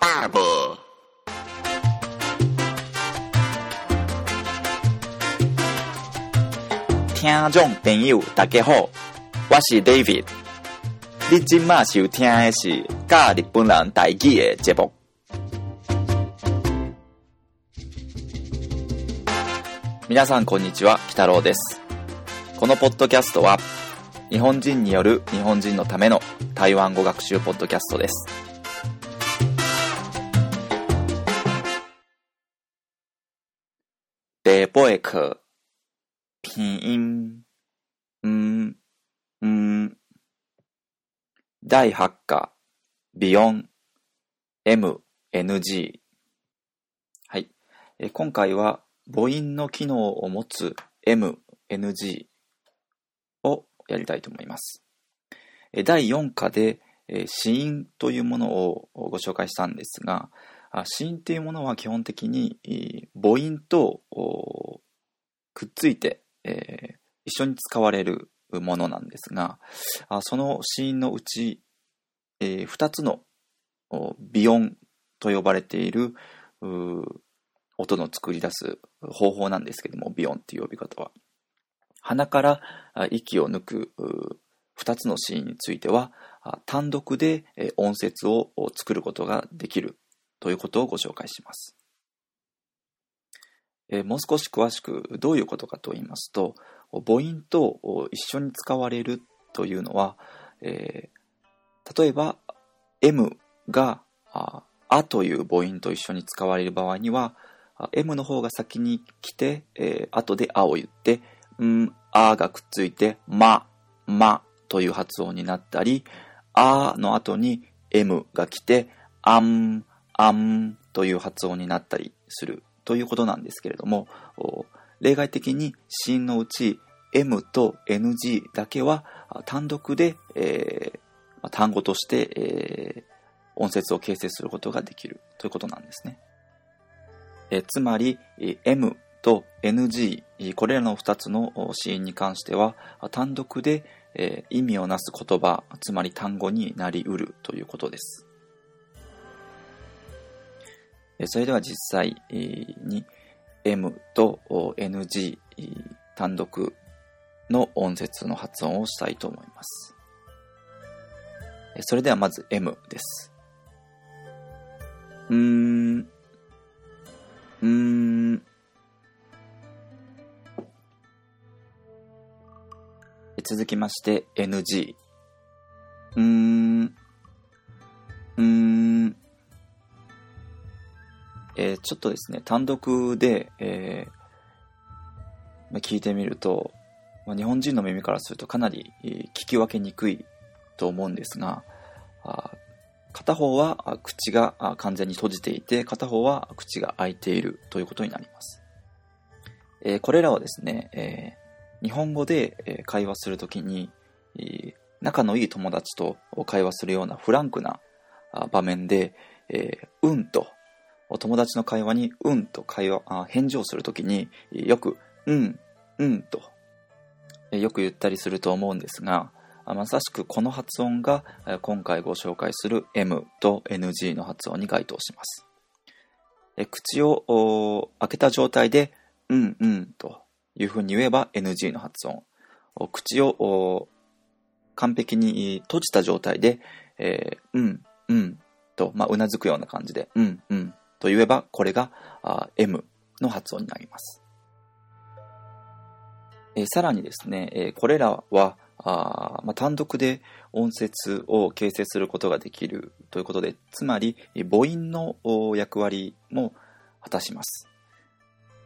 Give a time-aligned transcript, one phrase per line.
[0.00, 0.78] barber.
[7.14, 8.88] 听众朋友，大家好，
[9.50, 10.24] 我是 David。
[11.30, 14.90] 你今麦收听的是教日本人台语的节目。
[20.08, 21.80] 皆さんこんにちは、北郎です。
[22.58, 23.58] このポッドキャストは、
[24.30, 26.20] 日本人による日本人のための
[26.54, 28.49] 台湾語学習ポッドキャストです。
[34.50, 35.40] 第八课
[36.42, 37.44] 拼音、
[38.28, 38.76] ん、
[39.46, 39.96] ん、
[41.62, 42.52] 第8課、
[43.14, 43.68] ビヨン、
[44.64, 46.00] M、NG。
[47.28, 47.52] はい。
[48.00, 50.74] え今回は母音の機能を持つ
[51.06, 51.38] M、
[51.68, 52.26] NG
[53.44, 54.82] をやりたいと思います。
[55.72, 60.28] え第4課で、えー子音というものをご紹介したんですが、
[60.84, 62.58] 子音というものは基本的に
[63.14, 64.02] 母音と
[65.54, 67.00] くっついて、えー
[67.30, 69.58] 一緒に使われるものなんですが、
[70.22, 71.60] その子音のうち、
[72.40, 73.20] え2つの
[74.18, 74.76] 微音
[75.20, 76.14] と呼ばれている
[76.60, 81.12] 音の作り出す方法なんですけども、微音っていう呼び方は。
[82.00, 82.60] 鼻から
[83.10, 83.92] 息を抜く
[84.78, 86.12] 2つの子音については、
[86.66, 87.44] 単独で
[87.76, 89.99] 音節を作ることができる
[90.40, 91.76] ということをご紹介します。
[93.90, 96.54] えーもう少し詳しくどういうことかと言いますと、
[96.92, 99.20] 母音と一緒に使われる
[99.52, 100.16] というのは、
[100.62, 101.20] えー
[101.98, 102.36] 例えば
[103.00, 103.36] M
[103.68, 107.34] がああという母音と一緒に使われる場合には、
[107.92, 111.20] M の方が先に来て、えー後であを言って、
[111.62, 113.66] ん、あがくっついて、ま、
[114.06, 116.04] まという発音になったり、
[116.52, 118.88] あの後に M が来て、
[119.22, 119.84] あん、
[120.22, 124.06] あんという発音になったりするということなんですけれども、
[125.00, 126.78] 例外的に子音のうち
[127.14, 129.04] M と NG だけは
[129.46, 131.00] 単独で、えー
[131.50, 133.10] 単語として、えー
[133.56, 136.18] 音節を形成することができるということなんですね。
[137.50, 138.18] えつまり、
[138.64, 140.22] M と NG、
[140.54, 142.74] これらの2つのお子音に関しては、
[143.10, 148.29] 単独で、えー意味をなす言葉、つまり単語になりうるということです。
[151.26, 153.04] それでは実際に
[153.64, 154.40] M と
[154.76, 155.38] NG
[156.16, 156.74] 単独
[157.50, 159.94] の音節の発音をしたいと思います。
[161.82, 163.32] それではまず M です。
[165.28, 165.98] うーん、
[167.62, 168.42] うーん。
[173.42, 174.94] 続きまして NG。
[176.16, 176.59] うーん、
[181.82, 184.12] ちょっとですね、単独で、えー
[185.72, 186.72] まあ聞いてみると、
[187.26, 190.24] まあ日本人の耳からするとかなり聞き分けにくい
[190.76, 191.62] と思うんですが、
[192.24, 192.50] あ
[193.12, 198.62] 片方は口が完全に閉じていて、片方は口が開いているということになります。
[199.82, 201.40] えーこれらはですね、えー
[201.82, 203.90] 日本語で会話するときに、
[205.00, 207.80] 仲のいい友達と会話するようなフランクな
[208.52, 209.14] 場面で、
[209.48, 210.46] えーうんと、
[211.10, 215.58] お友達の会話にうんと会話、あ返事をするときによくうん、
[215.98, 216.42] うんと、
[217.50, 219.30] よく言ったりすると思うんですが、
[219.66, 221.24] まさしくこの発音が
[221.62, 225.46] 今回ご紹介する M と NG の発音に該当します。
[226.70, 228.92] 口を開けた状態で、
[229.28, 230.22] うんうんと
[230.56, 232.22] いうふうに言えば NG の発音。
[232.92, 233.88] 口を
[234.76, 236.60] 完璧に閉じた状態で、
[236.98, 238.38] えーうんうん
[238.76, 241.90] と、まあ、うなずくような感じで、うんうんと言えば、これが
[242.22, 242.84] あ M
[243.20, 244.22] の発音になります。
[246.54, 250.22] えーさらにですね、えーこれらは、あまあ、単独で
[250.52, 255.16] 音節を形成することができるということで、つまり母音の
[255.56, 256.54] 役割も
[257.00, 257.66] 果たします。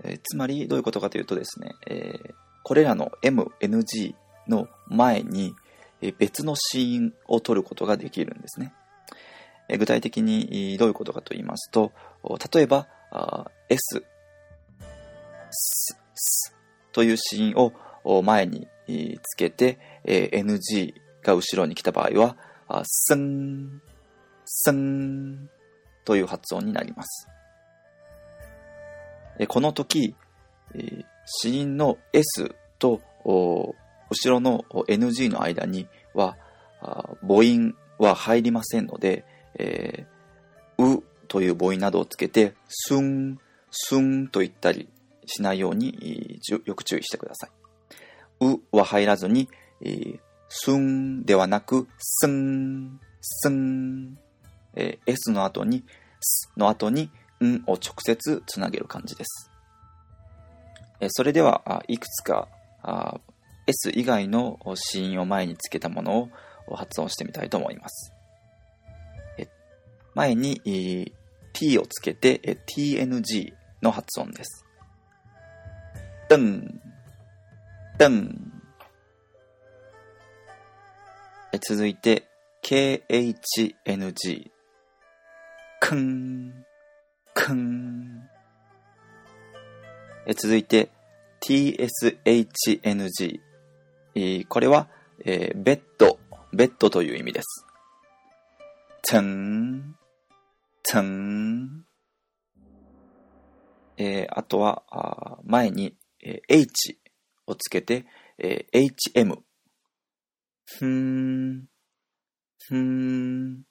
[0.03, 2.35] えーつまりどういうことかというとですね、えー
[2.67, 4.15] これらの M、NG
[4.49, 5.55] の前に
[6.19, 8.73] 別の子音を取ることができるんですね。
[9.79, 11.93] 具体的にどういうことかと言いますと、
[12.53, 12.89] 例えば、
[13.69, 14.05] S、
[15.51, 16.57] S、S
[16.93, 17.73] という子音
[18.05, 18.69] を前に
[19.23, 22.37] つけて、NG が後ろに来た場合は、
[22.69, 23.83] あすん、
[24.45, 25.49] すん
[26.05, 27.29] という発音になります。
[29.49, 30.15] この時、
[30.75, 33.75] えー子音の S と後
[34.27, 36.37] ろの NG の間には
[37.23, 39.25] 母音は入りませんので、
[39.59, 41.03] えーう
[41.35, 44.89] という母音などをつけて、すん、すんと言ったり
[45.27, 47.51] しないようによく注意してください。
[48.41, 49.49] うは入らずに、
[50.49, 54.17] すんではなく、すん、すん、
[54.77, 55.83] えー、S の後に、
[56.21, 57.11] すの後に、
[57.43, 59.51] んを直接つなげる感じです。
[61.01, 62.47] えー、それでは、いくつか
[63.67, 66.31] S 以外の子音を前につけたもの
[66.69, 68.13] を発音してみたいと思います。
[70.15, 70.61] 前に
[71.55, 74.67] t をつけて tng の発音です。
[76.29, 76.69] 噔、
[77.99, 78.55] 噔。
[81.67, 82.29] 続いて、
[82.63, 84.51] khng。
[85.81, 86.67] くん、
[87.33, 88.29] くん。
[90.37, 90.91] 続いて、
[91.41, 93.41] tshng。
[94.49, 94.89] これは、
[95.25, 96.19] えー、ベッド、
[96.53, 97.65] ベッドという意味です。
[99.03, 99.97] つん、
[100.85, 101.87] つん。
[103.97, 107.01] えー、あとは、あ前に、えー、h
[107.47, 108.05] をつけて、
[108.39, 109.43] えー、hm。
[110.67, 111.65] ふーん、
[112.69, 113.63] ふーん。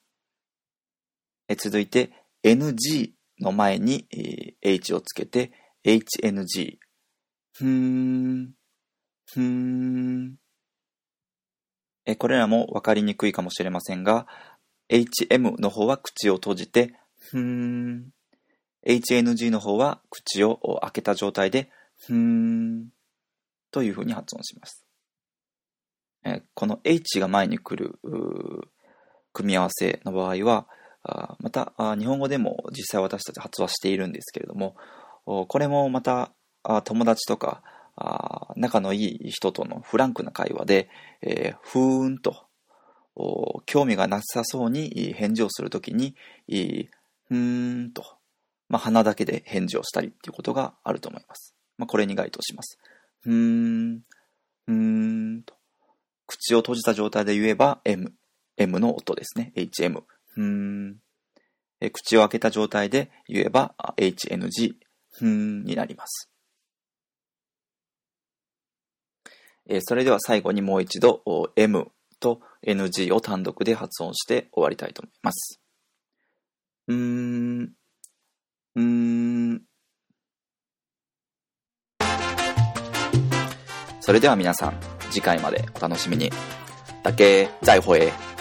[1.48, 2.10] えー、続いて、
[2.42, 5.52] ng の前に、えー、h をつけて、
[5.84, 6.78] hng。
[7.52, 8.54] ふーん、
[9.26, 10.34] ふーん。
[12.06, 14.26] えこれらも分かりにくいかもしれませんが、
[14.88, 16.94] hm の方は口を閉じて、
[17.24, 18.10] ふーん。
[18.86, 21.70] hng の方は口を開けた状態で、
[22.06, 22.88] ふーん。
[23.70, 24.84] というふうに発音します。
[26.24, 27.98] えこの h が前に来る
[29.32, 30.66] 組み合わせの場合は、
[31.02, 34.76] あまたあ日本語でも実際私たち発話しているんですけれども、
[35.24, 36.32] これもまた
[36.62, 37.62] あ友達とか
[37.96, 40.88] あ仲のいい人とのフランクな会話で、
[41.20, 42.46] えー、ふーんと
[43.66, 46.16] 興味がなさそうに返事をするときに、
[47.28, 48.04] ふーんと、
[48.68, 51.54] まあ、鼻だけで返事をしたりっていうことがあると思います。
[51.78, 52.78] まあ、これに該当します。
[53.22, 54.02] ふーん、
[54.66, 55.54] ふーんと。
[56.26, 58.12] 口を閉じた状態で言えば M、
[58.56, 59.52] M の音ですね。
[59.56, 60.96] HM、ふーん。
[61.80, 64.74] え口を開けた状態で言えば HNG、
[65.12, 66.30] ふーんになります。
[69.66, 71.22] えそれでは最後にもう一度
[71.56, 71.90] M
[72.20, 75.63] と NG を単独で発音して終わりたいと思います。
[76.86, 77.72] うん、
[78.76, 79.62] うん。
[84.00, 84.74] それでは皆さん、
[85.10, 86.30] 次回までお楽しみに。
[87.02, 88.33] だけ、再会。